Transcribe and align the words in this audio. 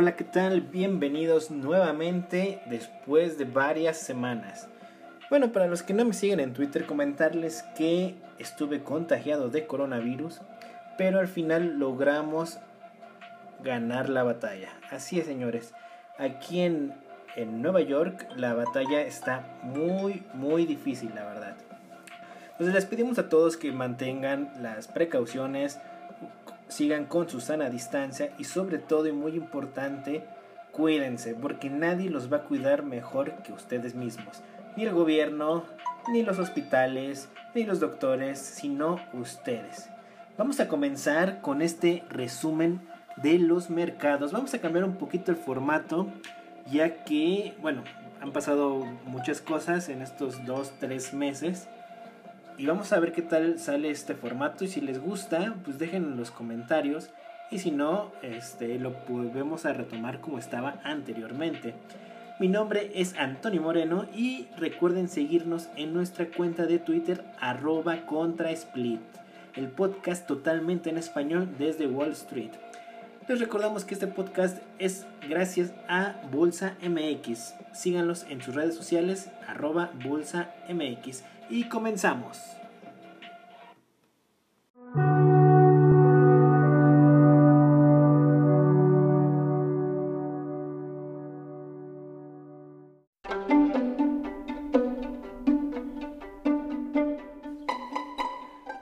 Hola, 0.00 0.14
¿qué 0.14 0.22
tal? 0.22 0.60
Bienvenidos 0.60 1.50
nuevamente 1.50 2.62
después 2.66 3.36
de 3.36 3.46
varias 3.46 3.96
semanas. 3.96 4.68
Bueno, 5.28 5.50
para 5.50 5.66
los 5.66 5.82
que 5.82 5.92
no 5.92 6.04
me 6.04 6.12
siguen 6.12 6.38
en 6.38 6.52
Twitter, 6.52 6.86
comentarles 6.86 7.64
que 7.76 8.14
estuve 8.38 8.84
contagiado 8.84 9.48
de 9.48 9.66
coronavirus, 9.66 10.40
pero 10.96 11.18
al 11.18 11.26
final 11.26 11.80
logramos 11.80 12.60
ganar 13.64 14.08
la 14.08 14.22
batalla. 14.22 14.68
Así 14.92 15.18
es, 15.18 15.26
señores. 15.26 15.74
Aquí 16.16 16.60
en, 16.60 16.94
en 17.34 17.60
Nueva 17.60 17.80
York 17.80 18.28
la 18.36 18.54
batalla 18.54 19.00
está 19.00 19.58
muy, 19.64 20.22
muy 20.32 20.64
difícil, 20.64 21.10
la 21.12 21.24
verdad. 21.24 21.56
Entonces 22.52 22.72
les 22.72 22.86
pedimos 22.86 23.18
a 23.18 23.28
todos 23.28 23.56
que 23.56 23.72
mantengan 23.72 24.52
las 24.62 24.86
precauciones, 24.86 25.80
sigan 26.68 27.06
con 27.06 27.28
su 27.28 27.40
sana 27.40 27.70
distancia 27.70 28.32
y 28.38 28.44
sobre 28.44 28.78
todo 28.78 29.06
y 29.06 29.12
muy 29.12 29.32
importante, 29.32 30.24
cuídense, 30.72 31.34
porque 31.34 31.70
nadie 31.70 32.10
los 32.10 32.32
va 32.32 32.38
a 32.38 32.44
cuidar 32.44 32.82
mejor 32.82 33.42
que 33.42 33.52
ustedes 33.52 33.94
mismos. 33.94 34.42
Ni 34.76 34.84
el 34.84 34.94
gobierno, 34.94 35.64
ni 36.12 36.22
los 36.22 36.38
hospitales, 36.38 37.28
ni 37.54 37.64
los 37.64 37.80
doctores, 37.80 38.38
sino 38.38 39.00
ustedes. 39.12 39.90
Vamos 40.36 40.60
a 40.60 40.68
comenzar 40.68 41.40
con 41.40 41.62
este 41.62 42.04
resumen 42.10 42.80
de 43.16 43.38
los 43.38 43.70
mercados. 43.70 44.30
Vamos 44.32 44.54
a 44.54 44.60
cambiar 44.60 44.84
un 44.84 44.96
poquito 44.96 45.32
el 45.32 45.36
formato, 45.36 46.06
ya 46.70 47.02
que, 47.04 47.56
bueno, 47.60 47.82
han 48.20 48.32
pasado 48.32 48.84
muchas 49.04 49.40
cosas 49.40 49.88
en 49.88 50.02
estos 50.02 50.44
dos, 50.44 50.72
tres 50.78 51.12
meses 51.12 51.68
y 52.58 52.66
vamos 52.66 52.92
a 52.92 52.98
ver 52.98 53.12
qué 53.12 53.22
tal 53.22 53.60
sale 53.60 53.88
este 53.88 54.14
formato 54.14 54.64
y 54.64 54.68
si 54.68 54.80
les 54.80 55.00
gusta, 55.00 55.54
pues 55.64 55.78
dejen 55.78 56.02
en 56.02 56.16
los 56.16 56.32
comentarios 56.32 57.10
y 57.52 57.60
si 57.60 57.70
no, 57.70 58.10
este, 58.22 58.78
lo 58.80 58.90
volvemos 59.08 59.64
a 59.64 59.72
retomar 59.72 60.20
como 60.20 60.38
estaba 60.38 60.80
anteriormente. 60.82 61.74
Mi 62.40 62.48
nombre 62.48 62.90
es 62.96 63.14
Antonio 63.16 63.62
Moreno 63.62 64.06
y 64.12 64.48
recuerden 64.56 65.08
seguirnos 65.08 65.68
en 65.76 65.94
nuestra 65.94 66.26
cuenta 66.26 66.66
de 66.66 66.80
Twitter 66.80 67.24
arroba 67.40 68.04
contrasplit, 68.06 69.00
el 69.54 69.68
podcast 69.68 70.26
totalmente 70.26 70.90
en 70.90 70.98
español 70.98 71.48
desde 71.58 71.86
Wall 71.86 72.10
Street. 72.10 72.50
Les 73.28 73.38
recordamos 73.38 73.84
que 73.84 73.94
este 73.94 74.06
podcast 74.08 74.58
es 74.78 75.06
gracias 75.28 75.72
a 75.86 76.16
Bolsa 76.32 76.76
MX. 76.82 77.54
Síganlos 77.72 78.26
en 78.28 78.42
sus 78.42 78.54
redes 78.54 78.74
sociales 78.74 79.30
arroba 79.46 79.90
Bolsa 80.02 80.54
MX 80.68 81.22
y 81.50 81.68
comenzamos. 81.68 82.38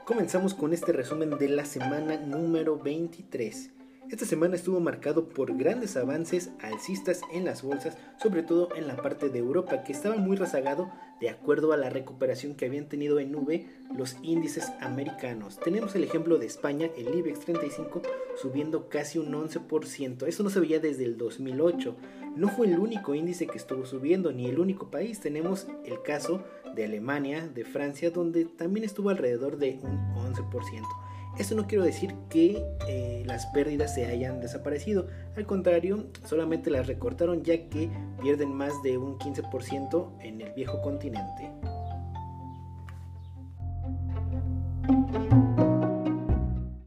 Comenzamos 0.05 0.55
con 0.55 0.73
este 0.73 0.93
resumen 0.93 1.39
de 1.39 1.49
la 1.49 1.65
semana 1.65 2.17
número 2.17 2.79
23. 2.79 3.71
Esta 4.09 4.25
semana 4.25 4.55
estuvo 4.55 4.79
marcado 4.79 5.29
por 5.29 5.57
grandes 5.57 5.97
avances 5.97 6.51
alcistas 6.61 7.23
en 7.33 7.45
las 7.45 7.65
bolsas, 7.65 7.99
sobre 8.23 8.45
todo 8.45 8.69
en 8.77 8.87
la 8.87 8.97
parte 8.97 9.31
de 9.31 9.41
Europa, 9.41 9.83
que 9.83 9.91
estaba 9.91 10.15
muy 10.17 10.37
rezagado 10.37 10.93
de 11.21 11.29
acuerdo 11.29 11.73
a 11.73 11.77
la 11.77 11.91
recuperación 11.91 12.55
que 12.55 12.67
habían 12.67 12.89
tenido 12.89 13.19
en 13.19 13.33
nube 13.33 13.67
los 13.97 14.17
índices 14.23 14.71
americanos. 14.81 15.59
Tenemos 15.59 15.97
el 15.97 16.05
ejemplo 16.05 16.39
de 16.39 16.47
España, 16.47 16.89
el 16.97 17.19
IBEX 17.19 17.41
35 17.41 18.03
subiendo 18.41 18.89
casi 18.89 19.19
un 19.19 19.33
11%. 19.33 20.29
Eso 20.29 20.43
no 20.45 20.51
se 20.51 20.61
veía 20.61 20.79
desde 20.79 21.05
el 21.05 21.17
2008. 21.17 21.97
No 22.37 22.49
fue 22.49 22.69
el 22.69 22.79
único 22.79 23.13
índice 23.13 23.49
que 23.49 23.59
estuvo 23.59 23.87
subiendo, 23.87 24.31
ni 24.31 24.47
el 24.47 24.61
único 24.61 24.89
país. 24.89 25.19
Tenemos 25.19 25.67
el 25.85 26.01
caso 26.03 26.45
de 26.77 26.85
Alemania, 26.85 27.49
de 27.49 27.65
Francia, 27.65 28.11
donde 28.13 28.45
también 28.45 28.85
estuvo 28.85 29.11
alrededor 29.11 29.57
de 29.57 29.81
un 29.83 30.15
11%. 30.15 31.06
Esto 31.39 31.55
no 31.55 31.67
quiero 31.67 31.85
decir 31.85 32.15
que 32.31 32.65
eh, 32.89 33.23
las 33.27 33.47
pérdidas 33.47 33.95
se 33.95 34.07
hayan 34.07 34.41
desaparecido, 34.41 35.07
al 35.37 35.45
contrario, 35.45 36.07
solamente 36.25 36.71
las 36.71 36.87
recortaron 36.87 37.43
ya 37.43 37.69
que 37.69 37.91
pierden 38.23 38.55
más 38.55 38.83
de 38.83 38.97
un 38.97 39.19
15% 39.19 40.13
en 40.21 40.41
el 40.41 40.53
viejo 40.55 40.81
continente. 40.81 41.53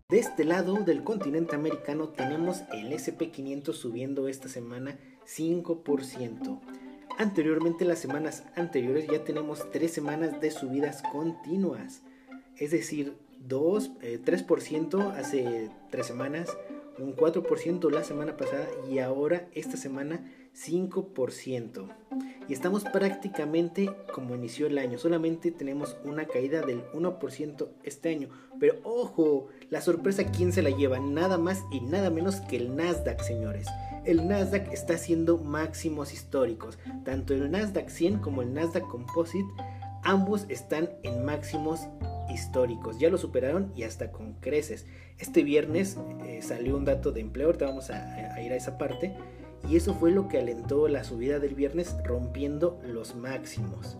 De 0.10 0.18
este 0.18 0.46
lado 0.46 0.74
del 0.84 1.04
continente 1.04 1.56
americano 1.56 2.10
tenemos 2.10 2.64
el 2.74 2.92
SP500 2.92 3.74
subiendo 3.74 4.28
esta 4.28 4.50
semana 4.50 4.98
5%. 5.28 6.60
Anteriormente, 7.20 7.86
las 7.86 8.00
semanas 8.00 8.44
anteriores 8.56 9.06
ya 9.08 9.24
tenemos 9.24 9.70
3 9.72 9.92
semanas 9.92 10.42
de 10.42 10.50
subidas 10.50 11.04
continuas. 11.12 12.02
Es 12.58 12.72
decir, 12.72 13.14
2, 13.40 13.92
3% 14.02 15.00
eh, 15.00 15.20
hace 15.20 15.72
3 15.92 16.06
semanas, 16.06 16.50
un 16.98 17.16
4% 17.16 17.90
la 17.92 18.04
semana 18.04 18.36
pasada 18.38 18.68
y 18.90 19.00
ahora 19.00 19.48
esta 19.54 19.78
semana 19.78 20.22
5%. 20.56 21.88
Y 22.48 22.54
estamos 22.54 22.84
prácticamente 22.84 23.90
como 24.12 24.36
inició 24.36 24.68
el 24.68 24.78
año, 24.78 24.98
solamente 24.98 25.52
tenemos 25.52 25.96
una 26.04 26.26
caída 26.26 26.62
del 26.62 26.84
1% 26.92 27.68
este 27.84 28.10
año. 28.10 28.30
Pero 28.60 28.76
ojo, 28.84 29.48
la 29.70 29.82
sorpresa, 29.82 30.26
¿quién 30.32 30.52
se 30.52 30.64
la 30.64 30.72
lleva? 30.72 31.00
Nada 31.00 31.38
más 31.38 31.64
y 31.72 31.80
nada 31.82 32.10
menos 32.10 32.38
que 32.42 32.58
el 32.58 32.76
Nasdaq, 32.76 33.22
señores. 33.22 33.68
El 34.06 34.28
Nasdaq 34.28 34.72
está 34.74 34.96
haciendo 34.96 35.38
máximos 35.38 36.14
históricos. 36.14 36.80
Tanto 37.06 37.34
el 37.34 37.52
Nasdaq 37.52 37.90
100 37.90 38.20
como 38.20 38.42
el 38.42 38.54
Nasdaq 38.54 38.88
Composite, 38.88 39.50
ambos 40.04 40.46
están 40.50 40.90
en 41.04 41.24
máximos 41.24 41.82
históricos. 41.82 42.19
Ya 43.00 43.10
lo 43.10 43.18
superaron 43.18 43.72
y 43.76 43.84
hasta 43.84 44.12
con 44.12 44.34
creces. 44.34 44.86
Este 45.18 45.44
viernes 45.44 45.98
eh, 46.26 46.42
salió 46.42 46.78
un 46.78 46.86
dato 46.86 47.12
de 47.12 47.22
empleo, 47.22 47.48
ahorita 47.48 47.66
vamos 47.66 47.90
a, 47.90 48.42
ir 48.42 48.52
a 48.52 48.56
esa 48.56 48.78
parte. 48.78 49.16
Y 49.68 49.76
eso 49.76 49.94
fue 49.94 50.12
lo 50.12 50.28
que 50.28 50.38
alentó 50.38 50.88
la 50.88 51.04
subida 51.04 51.40
del 51.40 51.56
viernes 51.56 51.96
rompiendo 52.06 52.80
los 52.86 53.16
máximos. 53.16 53.98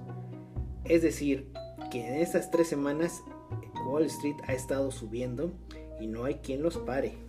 Es 0.86 1.02
decir, 1.02 1.52
que 1.92 2.08
en 2.08 2.16
estas 2.16 2.50
tres 2.50 2.68
semanas 2.68 3.22
Wall 3.86 4.06
Street 4.06 4.38
ha 4.48 4.54
estado 4.54 4.92
subiendo 4.92 5.52
y 6.00 6.08
no 6.08 6.24
hay 6.24 6.36
quien 6.36 6.62
los 6.62 6.78
pare. 6.78 7.29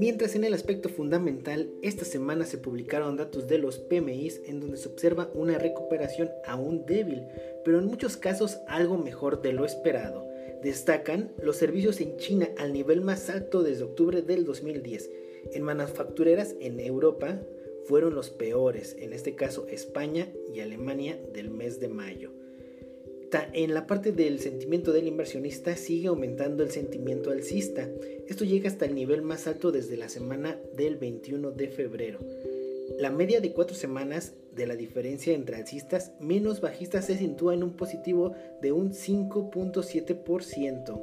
Mientras 0.00 0.34
en 0.34 0.44
el 0.44 0.54
aspecto 0.54 0.88
fundamental, 0.88 1.68
esta 1.82 2.06
semana 2.06 2.46
se 2.46 2.56
publicaron 2.56 3.18
datos 3.18 3.46
de 3.48 3.58
los 3.58 3.78
PMIs 3.78 4.40
en 4.46 4.58
donde 4.58 4.78
se 4.78 4.88
observa 4.88 5.30
una 5.34 5.58
recuperación 5.58 6.30
aún 6.46 6.86
débil, 6.86 7.26
pero 7.66 7.80
en 7.80 7.84
muchos 7.84 8.16
casos 8.16 8.60
algo 8.66 8.96
mejor 8.96 9.42
de 9.42 9.52
lo 9.52 9.66
esperado. 9.66 10.26
Destacan 10.62 11.32
los 11.42 11.56
servicios 11.56 12.00
en 12.00 12.16
China 12.16 12.48
al 12.56 12.72
nivel 12.72 13.02
más 13.02 13.28
alto 13.28 13.62
desde 13.62 13.84
octubre 13.84 14.22
del 14.22 14.46
2010. 14.46 15.10
En 15.52 15.64
manufactureras 15.64 16.56
en 16.60 16.80
Europa 16.80 17.38
fueron 17.84 18.14
los 18.14 18.30
peores, 18.30 18.96
en 18.98 19.12
este 19.12 19.34
caso 19.34 19.66
España 19.68 20.28
y 20.50 20.60
Alemania 20.60 21.20
del 21.34 21.50
mes 21.50 21.78
de 21.78 21.88
mayo 21.88 22.39
en 23.32 23.74
la 23.74 23.86
parte 23.86 24.12
del 24.12 24.40
sentimiento 24.40 24.92
del 24.92 25.06
inversionista 25.06 25.76
sigue 25.76 26.08
aumentando 26.08 26.64
el 26.64 26.70
sentimiento 26.70 27.30
alcista. 27.30 27.88
Esto 28.26 28.44
llega 28.44 28.68
hasta 28.68 28.86
el 28.86 28.94
nivel 28.94 29.22
más 29.22 29.46
alto 29.46 29.70
desde 29.70 29.96
la 29.96 30.08
semana 30.08 30.58
del 30.76 30.96
21 30.96 31.52
de 31.52 31.68
febrero. 31.68 32.18
La 32.98 33.10
media 33.10 33.40
de 33.40 33.52
cuatro 33.52 33.76
semanas 33.76 34.34
de 34.54 34.66
la 34.66 34.74
diferencia 34.74 35.32
entre 35.32 35.56
alcistas 35.56 36.12
menos 36.18 36.60
bajistas 36.60 37.06
se 37.06 37.16
sitúa 37.16 37.54
en 37.54 37.62
un 37.62 37.76
positivo 37.76 38.34
de 38.60 38.72
un 38.72 38.92
5.7%. 38.92 41.00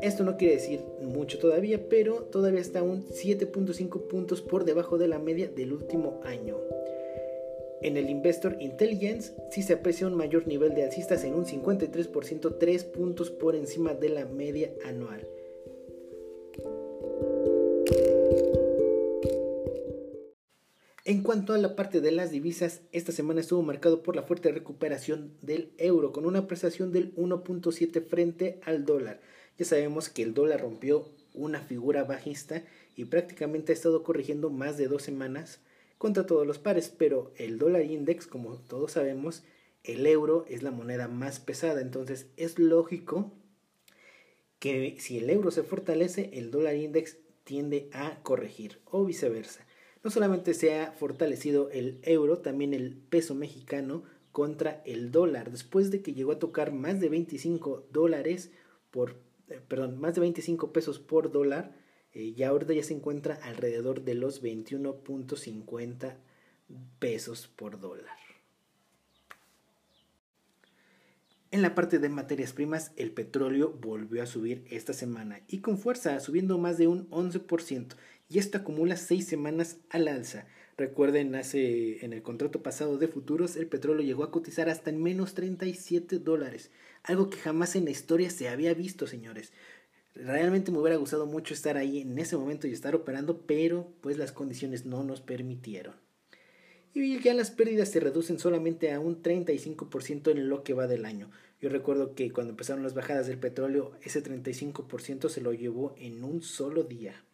Esto 0.00 0.24
no 0.24 0.36
quiere 0.36 0.54
decir 0.54 0.80
mucho 1.02 1.38
todavía, 1.38 1.88
pero 1.88 2.24
todavía 2.24 2.60
está 2.60 2.82
un 2.82 3.04
7.5 3.04 4.08
puntos 4.08 4.42
por 4.42 4.64
debajo 4.64 4.98
de 4.98 5.08
la 5.08 5.18
media 5.18 5.48
del 5.48 5.72
último 5.72 6.20
año. 6.24 6.56
En 7.84 7.98
el 7.98 8.08
Investor 8.08 8.56
Intelligence 8.60 9.34
sí 9.50 9.62
se 9.62 9.74
aprecia 9.74 10.06
un 10.06 10.14
mayor 10.14 10.46
nivel 10.46 10.74
de 10.74 10.84
alcistas 10.84 11.22
en 11.22 11.34
un 11.34 11.44
53%, 11.44 12.56
3 12.58 12.84
puntos 12.84 13.30
por 13.30 13.54
encima 13.54 13.92
de 13.92 14.08
la 14.08 14.24
media 14.24 14.72
anual. 14.86 15.28
En 21.04 21.22
cuanto 21.22 21.52
a 21.52 21.58
la 21.58 21.76
parte 21.76 22.00
de 22.00 22.10
las 22.10 22.30
divisas, 22.30 22.80
esta 22.92 23.12
semana 23.12 23.40
estuvo 23.40 23.60
marcado 23.60 24.02
por 24.02 24.16
la 24.16 24.22
fuerte 24.22 24.50
recuperación 24.50 25.34
del 25.42 25.74
euro, 25.76 26.12
con 26.12 26.24
una 26.24 26.38
apreciación 26.38 26.90
del 26.90 27.14
1.7 27.16 28.02
frente 28.06 28.60
al 28.64 28.86
dólar. 28.86 29.20
Ya 29.58 29.66
sabemos 29.66 30.08
que 30.08 30.22
el 30.22 30.32
dólar 30.32 30.62
rompió 30.62 31.10
una 31.34 31.60
figura 31.60 32.04
bajista 32.04 32.64
y 32.96 33.04
prácticamente 33.04 33.72
ha 33.72 33.74
estado 33.74 34.02
corrigiendo 34.02 34.48
más 34.48 34.78
de 34.78 34.88
dos 34.88 35.02
semanas 35.02 35.60
contra 36.04 36.26
todos 36.26 36.46
los 36.46 36.58
pares, 36.58 36.90
pero 36.90 37.32
el 37.38 37.56
dólar 37.56 37.86
index, 37.86 38.26
como 38.26 38.58
todos 38.58 38.92
sabemos, 38.92 39.42
el 39.84 40.06
euro 40.06 40.44
es 40.50 40.62
la 40.62 40.70
moneda 40.70 41.08
más 41.08 41.40
pesada, 41.40 41.80
entonces 41.80 42.26
es 42.36 42.58
lógico 42.58 43.32
que 44.58 44.96
si 45.00 45.16
el 45.16 45.30
euro 45.30 45.50
se 45.50 45.62
fortalece, 45.62 46.28
el 46.34 46.50
dólar 46.50 46.76
index 46.76 47.16
tiende 47.44 47.88
a 47.94 48.22
corregir 48.22 48.80
o 48.84 49.06
viceversa. 49.06 49.66
No 50.02 50.10
solamente 50.10 50.52
se 50.52 50.78
ha 50.78 50.92
fortalecido 50.92 51.70
el 51.70 52.00
euro, 52.02 52.36
también 52.40 52.74
el 52.74 52.92
peso 52.92 53.34
mexicano 53.34 54.02
contra 54.30 54.82
el 54.84 55.10
dólar, 55.10 55.52
después 55.52 55.90
de 55.90 56.02
que 56.02 56.12
llegó 56.12 56.32
a 56.32 56.38
tocar 56.38 56.70
más 56.70 57.00
de 57.00 57.08
25 57.08 57.86
dólares 57.90 58.50
por, 58.90 59.16
eh, 59.48 59.58
perdón, 59.66 59.98
más 59.98 60.14
de 60.14 60.20
25 60.20 60.70
pesos 60.70 60.98
por 60.98 61.32
dólar, 61.32 61.74
eh, 62.14 62.32
ya 62.32 62.48
ahorita 62.48 62.72
ya 62.72 62.82
se 62.82 62.94
encuentra 62.94 63.34
alrededor 63.42 64.02
de 64.02 64.14
los 64.14 64.42
21.50 64.42 66.16
pesos 66.98 67.48
por 67.48 67.80
dólar. 67.80 68.16
En 71.54 71.62
la 71.62 71.76
parte 71.76 72.00
de 72.00 72.08
materias 72.08 72.52
primas, 72.52 72.90
el 72.96 73.12
petróleo 73.12 73.70
volvió 73.80 74.24
a 74.24 74.26
subir 74.26 74.64
esta 74.70 74.92
semana 74.92 75.40
y 75.46 75.60
con 75.60 75.78
fuerza, 75.78 76.18
subiendo 76.18 76.58
más 76.58 76.78
de 76.78 76.88
un 76.88 77.08
11%, 77.10 77.94
y 78.28 78.38
esto 78.40 78.58
acumula 78.58 78.96
seis 78.96 79.26
semanas 79.28 79.76
al 79.90 80.08
alza. 80.08 80.46
Recuerden, 80.76 81.36
hace 81.36 82.04
en 82.04 82.12
el 82.12 82.22
contrato 82.22 82.64
pasado 82.64 82.98
de 82.98 83.06
futuros, 83.06 83.54
el 83.54 83.68
petróleo 83.68 84.04
llegó 84.04 84.24
a 84.24 84.32
cotizar 84.32 84.68
hasta 84.68 84.90
en 84.90 85.00
menos 85.00 85.34
37 85.34 86.18
dólares, 86.18 86.72
algo 87.04 87.30
que 87.30 87.38
jamás 87.38 87.76
en 87.76 87.84
la 87.84 87.92
historia 87.92 88.30
se 88.30 88.48
había 88.48 88.74
visto, 88.74 89.06
señores. 89.06 89.52
Realmente 90.14 90.70
me 90.70 90.78
hubiera 90.78 90.96
gustado 90.96 91.26
mucho 91.26 91.54
estar 91.54 91.76
ahí 91.76 92.00
en 92.00 92.18
ese 92.18 92.36
momento 92.36 92.66
y 92.66 92.72
estar 92.72 92.94
operando, 92.94 93.42
pero 93.46 93.92
pues 94.00 94.16
las 94.16 94.32
condiciones 94.32 94.86
no 94.86 95.02
nos 95.02 95.20
permitieron 95.20 95.94
y 97.02 97.20
ya 97.20 97.34
las 97.34 97.50
pérdidas 97.50 97.90
se 97.90 98.00
reducen 98.00 98.38
solamente 98.38 98.92
a 98.92 99.00
un 99.00 99.22
35% 99.22 100.30
en 100.30 100.48
lo 100.48 100.62
que 100.62 100.74
va 100.74 100.86
del 100.86 101.04
año. 101.04 101.30
Yo 101.60 101.68
recuerdo 101.68 102.14
que 102.14 102.30
cuando 102.30 102.52
empezaron 102.52 102.84
las 102.84 102.94
bajadas 102.94 103.26
del 103.26 103.38
petróleo, 103.38 103.92
ese 104.02 104.22
35% 104.22 105.28
se 105.28 105.40
lo 105.40 105.52
llevó 105.52 105.94
en 105.98 106.22
un 106.22 106.42
solo 106.42 106.84
día. 106.84 107.24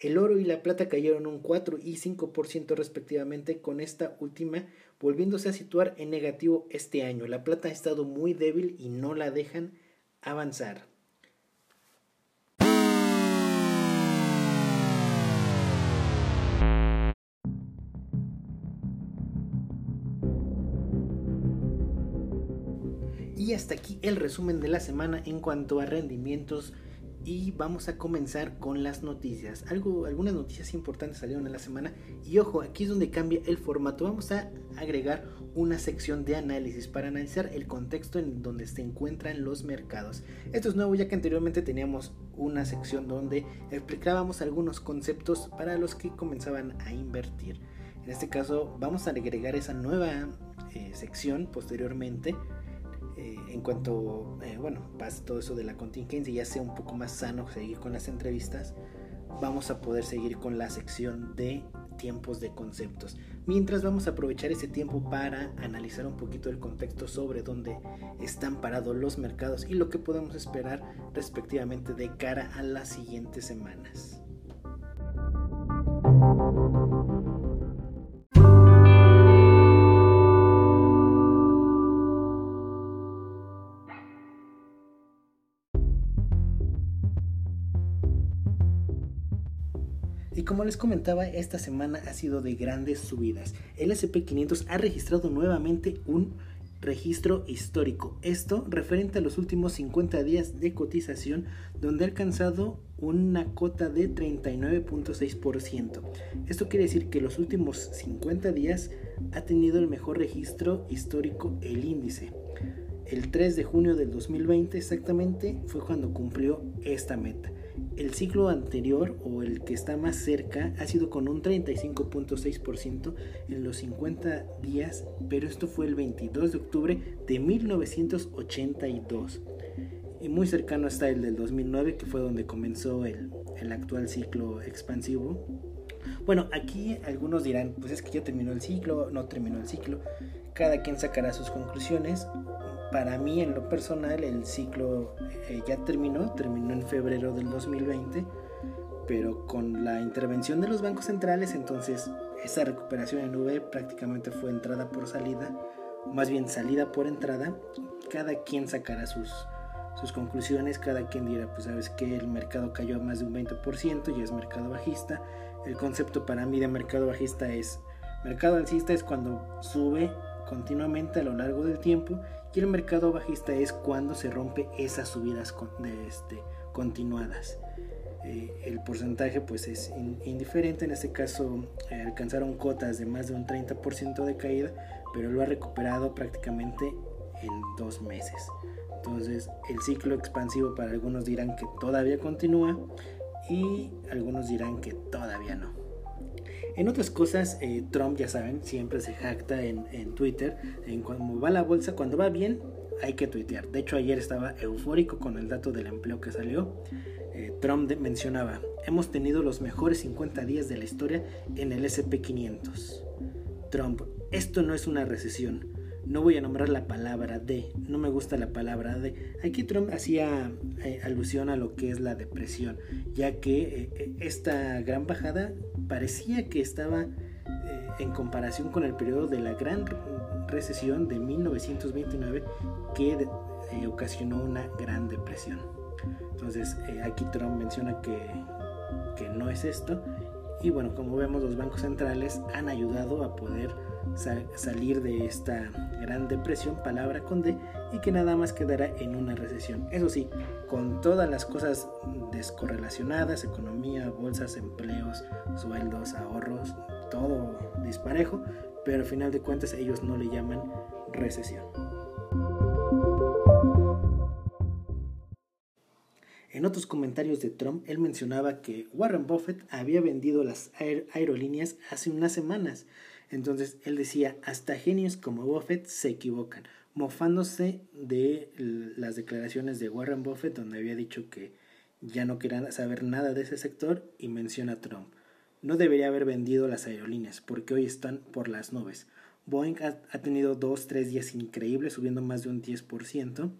El 0.00 0.18
oro 0.18 0.38
y 0.38 0.44
la 0.44 0.62
plata 0.62 0.88
cayeron 0.88 1.26
un 1.26 1.40
4 1.40 1.78
y 1.82 1.96
5% 1.96 2.74
respectivamente, 2.74 3.58
con 3.58 3.80
esta 3.80 4.16
última 4.18 4.66
volviéndose 4.98 5.48
a 5.48 5.52
situar 5.52 5.94
en 5.98 6.10
negativo 6.10 6.66
este 6.70 7.02
año. 7.02 7.26
La 7.26 7.44
plata 7.44 7.68
ha 7.68 7.72
estado 7.72 8.04
muy 8.04 8.32
débil 8.32 8.76
y 8.78 8.88
no 8.88 9.14
la 9.14 9.30
dejan 9.30 9.72
avanzar. 10.22 10.86
Hasta 23.54 23.74
aquí 23.74 23.98
el 24.02 24.16
resumen 24.16 24.58
de 24.58 24.68
la 24.68 24.80
semana 24.80 25.22
en 25.24 25.38
cuanto 25.38 25.78
a 25.78 25.86
rendimientos 25.86 26.72
y 27.24 27.52
vamos 27.52 27.88
a 27.88 27.96
comenzar 27.96 28.58
con 28.58 28.82
las 28.82 29.02
noticias. 29.02 29.64
Algo, 29.68 30.06
algunas 30.06 30.34
noticias 30.34 30.74
importantes 30.74 31.18
salieron 31.18 31.46
en 31.46 31.52
la 31.52 31.58
semana 31.58 31.94
y 32.24 32.38
ojo, 32.38 32.62
aquí 32.62 32.82
es 32.82 32.90
donde 32.90 33.10
cambia 33.10 33.40
el 33.46 33.56
formato. 33.56 34.04
Vamos 34.04 34.32
a 34.32 34.50
agregar 34.76 35.28
una 35.54 35.78
sección 35.78 36.24
de 36.24 36.36
análisis 36.36 36.88
para 36.88 37.08
analizar 37.08 37.48
el 37.54 37.66
contexto 37.66 38.18
en 38.18 38.42
donde 38.42 38.66
se 38.66 38.82
encuentran 38.82 39.44
los 39.44 39.62
mercados. 39.62 40.24
Esto 40.52 40.68
es 40.68 40.74
nuevo 40.74 40.94
ya 40.96 41.06
que 41.06 41.14
anteriormente 41.14 41.62
teníamos 41.62 42.12
una 42.36 42.64
sección 42.64 43.06
donde 43.06 43.46
explicábamos 43.70 44.42
algunos 44.42 44.80
conceptos 44.80 45.48
para 45.56 45.78
los 45.78 45.94
que 45.94 46.10
comenzaban 46.10 46.76
a 46.82 46.92
invertir. 46.92 47.60
En 48.02 48.10
este 48.10 48.28
caso 48.28 48.76
vamos 48.80 49.06
a 49.06 49.10
agregar 49.10 49.54
esa 49.54 49.72
nueva 49.72 50.28
eh, 50.74 50.90
sección 50.92 51.46
posteriormente 51.46 52.34
eh, 53.24 53.38
en 53.48 53.62
cuanto, 53.62 54.38
eh, 54.42 54.58
bueno, 54.58 54.82
pase 54.98 55.22
todo 55.22 55.38
eso 55.38 55.54
de 55.54 55.64
la 55.64 55.78
contingencia 55.78 56.30
y 56.30 56.36
ya 56.36 56.44
sea 56.44 56.60
un 56.60 56.74
poco 56.74 56.94
más 56.94 57.10
sano 57.10 57.48
seguir 57.48 57.78
con 57.78 57.94
las 57.94 58.06
entrevistas, 58.06 58.74
vamos 59.40 59.70
a 59.70 59.80
poder 59.80 60.04
seguir 60.04 60.36
con 60.36 60.58
la 60.58 60.68
sección 60.68 61.34
de 61.34 61.64
tiempos 61.96 62.38
de 62.40 62.50
conceptos. 62.50 63.16
Mientras 63.46 63.82
vamos 63.82 64.06
a 64.06 64.10
aprovechar 64.10 64.52
ese 64.52 64.68
tiempo 64.68 65.08
para 65.08 65.54
analizar 65.56 66.06
un 66.06 66.18
poquito 66.18 66.50
el 66.50 66.58
contexto 66.58 67.08
sobre 67.08 67.42
dónde 67.42 67.78
están 68.20 68.60
parados 68.60 68.94
los 68.94 69.16
mercados 69.16 69.64
y 69.66 69.72
lo 69.72 69.88
que 69.88 69.98
podemos 69.98 70.34
esperar 70.34 70.82
respectivamente 71.14 71.94
de 71.94 72.14
cara 72.18 72.52
a 72.54 72.62
las 72.62 72.90
siguientes 72.90 73.46
semanas. 73.46 74.23
Y 90.44 90.46
como 90.46 90.66
les 90.66 90.76
comentaba, 90.76 91.26
esta 91.26 91.58
semana 91.58 92.02
ha 92.06 92.12
sido 92.12 92.42
de 92.42 92.54
grandes 92.54 92.98
subidas. 92.98 93.54
El 93.78 93.90
SP500 93.92 94.66
ha 94.68 94.76
registrado 94.76 95.30
nuevamente 95.30 96.02
un 96.04 96.34
registro 96.82 97.44
histórico. 97.46 98.18
Esto 98.20 98.66
referente 98.68 99.20
a 99.20 99.22
los 99.22 99.38
últimos 99.38 99.72
50 99.72 100.22
días 100.22 100.60
de 100.60 100.74
cotización 100.74 101.46
donde 101.80 102.04
ha 102.04 102.08
alcanzado 102.08 102.78
una 102.98 103.54
cota 103.54 103.88
de 103.88 104.14
39.6%. 104.14 106.02
Esto 106.46 106.68
quiere 106.68 106.84
decir 106.84 107.08
que 107.08 107.22
los 107.22 107.38
últimos 107.38 107.78
50 107.78 108.52
días 108.52 108.90
ha 109.32 109.46
tenido 109.46 109.78
el 109.78 109.88
mejor 109.88 110.18
registro 110.18 110.86
histórico 110.90 111.56
el 111.62 111.86
índice. 111.86 112.34
El 113.06 113.30
3 113.30 113.56
de 113.56 113.64
junio 113.64 113.96
del 113.96 114.10
2020 114.10 114.76
exactamente 114.76 115.56
fue 115.68 115.80
cuando 115.80 116.12
cumplió 116.12 116.60
esta 116.82 117.16
meta. 117.16 117.50
El 117.96 118.14
ciclo 118.14 118.48
anterior 118.48 119.16
o 119.24 119.42
el 119.42 119.62
que 119.62 119.74
está 119.74 119.96
más 119.96 120.16
cerca 120.16 120.74
ha 120.78 120.86
sido 120.86 121.10
con 121.10 121.28
un 121.28 121.42
35.6% 121.42 123.14
en 123.48 123.64
los 123.64 123.78
50 123.78 124.46
días, 124.62 125.04
pero 125.28 125.48
esto 125.48 125.66
fue 125.66 125.86
el 125.86 125.94
22 125.94 126.52
de 126.52 126.58
octubre 126.58 127.00
de 127.26 127.38
1982. 127.40 129.40
Y 130.20 130.28
muy 130.28 130.46
cercano 130.46 130.86
está 130.86 131.08
el 131.08 131.20
del 131.20 131.36
2009, 131.36 131.96
que 131.96 132.06
fue 132.06 132.20
donde 132.20 132.46
comenzó 132.46 133.06
el, 133.06 133.30
el 133.56 133.72
actual 133.72 134.08
ciclo 134.08 134.62
expansivo. 134.62 135.44
Bueno, 136.26 136.48
aquí 136.52 136.98
algunos 137.04 137.44
dirán, 137.44 137.74
pues 137.78 137.92
es 137.92 138.02
que 138.02 138.10
ya 138.10 138.24
terminó 138.24 138.52
el 138.52 138.60
ciclo, 138.60 139.10
no 139.10 139.26
terminó 139.26 139.58
el 139.58 139.66
ciclo. 139.66 140.00
Cada 140.54 140.82
quien 140.82 140.98
sacará 140.98 141.32
sus 141.32 141.50
conclusiones 141.50 142.26
para 142.94 143.18
mí 143.18 143.40
en 143.40 143.56
lo 143.56 143.68
personal 143.68 144.22
el 144.22 144.46
ciclo 144.46 145.16
eh, 145.48 145.64
ya 145.66 145.78
terminó, 145.78 146.30
terminó 146.34 146.74
en 146.74 146.86
febrero 146.86 147.32
del 147.32 147.50
2020, 147.50 148.24
pero 149.08 149.48
con 149.48 149.84
la 149.84 150.00
intervención 150.00 150.60
de 150.60 150.68
los 150.68 150.80
bancos 150.80 151.06
centrales, 151.06 151.56
entonces 151.56 152.08
esa 152.44 152.62
recuperación 152.64 153.22
en 153.22 153.34
V 153.34 153.60
prácticamente 153.62 154.30
fue 154.30 154.50
entrada 154.50 154.90
por 154.90 155.08
salida, 155.08 155.50
más 156.06 156.30
bien 156.30 156.48
salida 156.48 156.92
por 156.92 157.08
entrada. 157.08 157.56
Cada 158.12 158.44
quien 158.44 158.68
sacará 158.68 159.08
sus, 159.08 159.34
sus 159.96 160.12
conclusiones, 160.12 160.78
cada 160.78 161.08
quien 161.08 161.26
dirá, 161.26 161.52
pues 161.52 161.64
sabes 161.64 161.90
que 161.90 162.14
el 162.14 162.28
mercado 162.28 162.72
cayó 162.72 163.00
más 163.00 163.18
de 163.18 163.24
un 163.24 163.34
20% 163.34 164.16
y 164.16 164.22
es 164.22 164.30
mercado 164.30 164.70
bajista. 164.70 165.20
El 165.66 165.76
concepto 165.76 166.24
para 166.24 166.46
mí 166.46 166.60
de 166.60 166.68
mercado 166.68 167.08
bajista 167.08 167.48
es, 167.48 167.80
mercado 168.22 168.54
alcista 168.54 168.92
es 168.92 169.02
cuando 169.02 169.44
sube 169.62 170.12
continuamente 170.48 171.18
a 171.18 171.24
lo 171.24 171.34
largo 171.34 171.64
del 171.64 171.80
tiempo 171.80 172.20
y 172.54 172.60
el 172.60 172.66
mercado 172.68 173.12
bajista 173.12 173.52
es 173.52 173.72
cuando 173.72 174.14
se 174.14 174.30
rompe 174.30 174.68
esas 174.78 175.08
subidas 175.08 175.54
este, 176.06 176.42
continuadas. 176.72 177.58
Eh, 178.24 178.62
el 178.64 178.80
porcentaje 178.82 179.40
pues 179.40 179.68
es 179.68 179.92
indiferente, 180.24 180.84
en 180.84 180.92
este 180.92 181.12
caso 181.12 181.66
eh, 181.90 182.02
alcanzaron 182.06 182.54
cotas 182.56 182.98
de 182.98 183.06
más 183.06 183.28
de 183.28 183.34
un 183.34 183.46
30% 183.46 184.24
de 184.24 184.36
caída, 184.36 184.72
pero 185.12 185.30
lo 185.30 185.42
ha 185.42 185.46
recuperado 185.46 186.14
prácticamente 186.14 186.86
en 187.42 187.60
dos 187.76 188.00
meses. 188.00 188.46
Entonces 188.96 189.50
el 189.68 189.80
ciclo 189.82 190.14
expansivo 190.14 190.74
para 190.74 190.92
algunos 190.92 191.24
dirán 191.24 191.56
que 191.56 191.66
todavía 191.80 192.18
continúa 192.18 192.78
y 193.50 193.90
algunos 194.10 194.48
dirán 194.48 194.80
que 194.80 194.92
todavía 194.92 195.56
no. 195.56 195.83
En 196.76 196.88
otras 196.88 197.10
cosas, 197.10 197.58
eh, 197.60 197.84
Trump, 197.90 198.18
ya 198.18 198.28
saben, 198.28 198.64
siempre 198.64 199.00
se 199.00 199.14
jacta 199.14 199.62
en, 199.64 200.14
Twitter, 200.14 200.56
en 200.86 201.02
cómo 201.02 201.40
va 201.40 201.50
la 201.50 201.62
bolsa, 201.62 201.94
cuando 201.94 202.16
va 202.16 202.28
bien, 202.28 202.60
hay 203.02 203.14
que 203.14 203.26
tuitear. 203.26 203.68
De 203.68 203.80
hecho, 203.80 203.96
ayer 203.96 204.18
estaba 204.18 204.54
eufórico 204.60 205.18
con 205.18 205.38
el 205.38 205.48
dato 205.48 205.72
del 205.72 205.86
empleo 205.86 206.20
que 206.20 206.32
salió. 206.32 206.82
Eh, 207.34 207.52
Trump 207.60 207.90
mencionaba, 207.98 208.60
hemos 208.86 209.10
tenido 209.10 209.42
los 209.42 209.60
mejores 209.60 209.98
50 210.00 210.44
días 210.44 210.68
de 210.68 210.76
la 210.76 210.84
historia 210.84 211.24
en 211.56 211.72
el 211.72 211.84
SP500. 211.84 213.02
Trump, 213.70 214.02
esto 214.30 214.62
no 214.62 214.74
es 214.74 214.86
una 214.86 215.04
recesión. 215.04 215.73
No 216.06 216.22
voy 216.22 216.36
a 216.36 216.40
nombrar 216.40 216.68
la 216.68 216.86
palabra 216.86 217.38
de, 217.38 217.72
no 217.88 217.98
me 217.98 218.08
gusta 218.08 218.36
la 218.36 218.48
palabra 218.48 218.98
de. 218.98 219.34
Aquí 219.44 219.64
Trump 219.64 219.90
hacía 219.92 220.50
eh, 220.82 221.00
alusión 221.04 221.48
a 221.48 221.56
lo 221.56 221.74
que 221.74 221.90
es 221.90 222.00
la 222.00 222.14
depresión, 222.14 222.78
ya 223.14 223.40
que 223.40 223.62
eh, 223.62 223.90
eh, 223.96 224.16
esta 224.20 224.80
gran 224.82 225.06
bajada 225.06 225.52
parecía 225.88 226.48
que 226.48 226.60
estaba 226.60 227.06
en 227.98 228.10
comparación 228.10 228.70
con 228.70 228.84
el 228.84 228.94
periodo 228.94 229.26
de 229.26 229.38
la 229.38 229.54
gran 229.54 229.84
recesión 230.48 231.08
de 231.08 231.18
1929 231.18 232.42
que 232.94 233.26
ocasionó 233.86 234.42
una 234.42 234.66
gran 234.78 235.08
depresión. 235.08 235.60
Entonces 236.32 236.76
aquí 237.02 237.24
Trump 237.32 237.56
menciona 237.58 238.00
que, 238.00 238.18
que 239.16 239.28
no 239.28 239.48
es 239.48 239.64
esto 239.64 240.02
y 240.64 240.70
bueno, 240.70 240.94
como 240.94 241.16
vemos 241.16 241.42
los 241.42 241.56
bancos 241.56 241.82
centrales 241.82 242.40
han 242.54 242.68
ayudado 242.68 243.22
a 243.22 243.36
poder 243.36 243.70
salir 244.16 245.02
de 245.02 245.26
esta 245.26 245.70
gran 246.00 246.28
depresión, 246.28 246.82
palabra 246.82 247.20
con 247.20 247.42
D, 247.42 247.56
y 247.92 248.00
que 248.00 248.12
nada 248.12 248.36
más 248.36 248.52
quedará 248.52 248.86
en 248.98 249.16
una 249.16 249.34
recesión. 249.34 249.86
Eso 249.90 250.08
sí, 250.08 250.28
con 250.68 251.00
todas 251.00 251.28
las 251.28 251.44
cosas 251.44 251.88
descorrelacionadas, 252.32 253.44
economía, 253.44 254.10
bolsas, 254.10 254.56
empleos, 254.56 255.24
sueldos, 255.56 256.14
ahorros, 256.14 256.74
todo 257.10 257.58
disparejo, 257.84 258.42
pero 258.84 258.98
al 258.98 259.04
final 259.04 259.30
de 259.30 259.40
cuentas 259.40 259.74
ellos 259.74 260.02
no 260.02 260.16
le 260.16 260.28
llaman 260.28 260.62
recesión. 261.12 261.64
En 266.54 266.64
otros 266.64 266.86
comentarios 266.86 267.40
de 267.40 267.50
Trump, 267.50 267.82
él 267.88 267.98
mencionaba 267.98 268.62
que 268.62 268.86
Warren 268.92 269.26
Buffett 269.26 269.66
había 269.70 270.00
vendido 270.00 270.44
las 270.44 270.70
aerolíneas 271.12 271.76
hace 271.90 272.10
unas 272.10 272.30
semanas, 272.30 272.86
entonces 273.34 273.78
él 273.84 273.96
decía, 273.96 274.36
hasta 274.42 274.76
genios 274.76 275.16
como 275.16 275.44
Buffett 275.44 275.86
se 275.86 276.08
equivocan, 276.08 276.62
mofándose 276.94 277.80
de 277.92 278.52
las 278.96 279.16
declaraciones 279.16 279.80
de 279.80 279.88
Warren 279.88 280.22
Buffett 280.22 280.54
donde 280.56 280.78
había 280.78 280.94
dicho 280.94 281.28
que 281.30 281.52
ya 282.00 282.24
no 282.24 282.38
querían 282.38 282.70
saber 282.70 283.02
nada 283.02 283.34
de 283.34 283.42
ese 283.42 283.56
sector 283.56 284.08
y 284.18 284.28
menciona 284.28 284.74
a 284.74 284.80
Trump. 284.80 285.08
No 285.62 285.76
debería 285.76 286.08
haber 286.08 286.24
vendido 286.24 286.68
las 286.68 286.86
aerolíneas 286.86 287.40
porque 287.40 287.74
hoy 287.74 287.84
están 287.84 288.18
por 288.18 288.48
las 288.48 288.72
nubes. 288.72 289.08
Boeing 289.46 289.76
ha, 289.82 290.18
tenido 290.20 290.54
dos, 290.54 290.86
tres 290.86 291.10
días 291.10 291.34
increíbles, 291.34 291.94
subiendo 291.94 292.22
más 292.22 292.44
de 292.44 292.50
un 292.50 292.62
10%. 292.62 293.50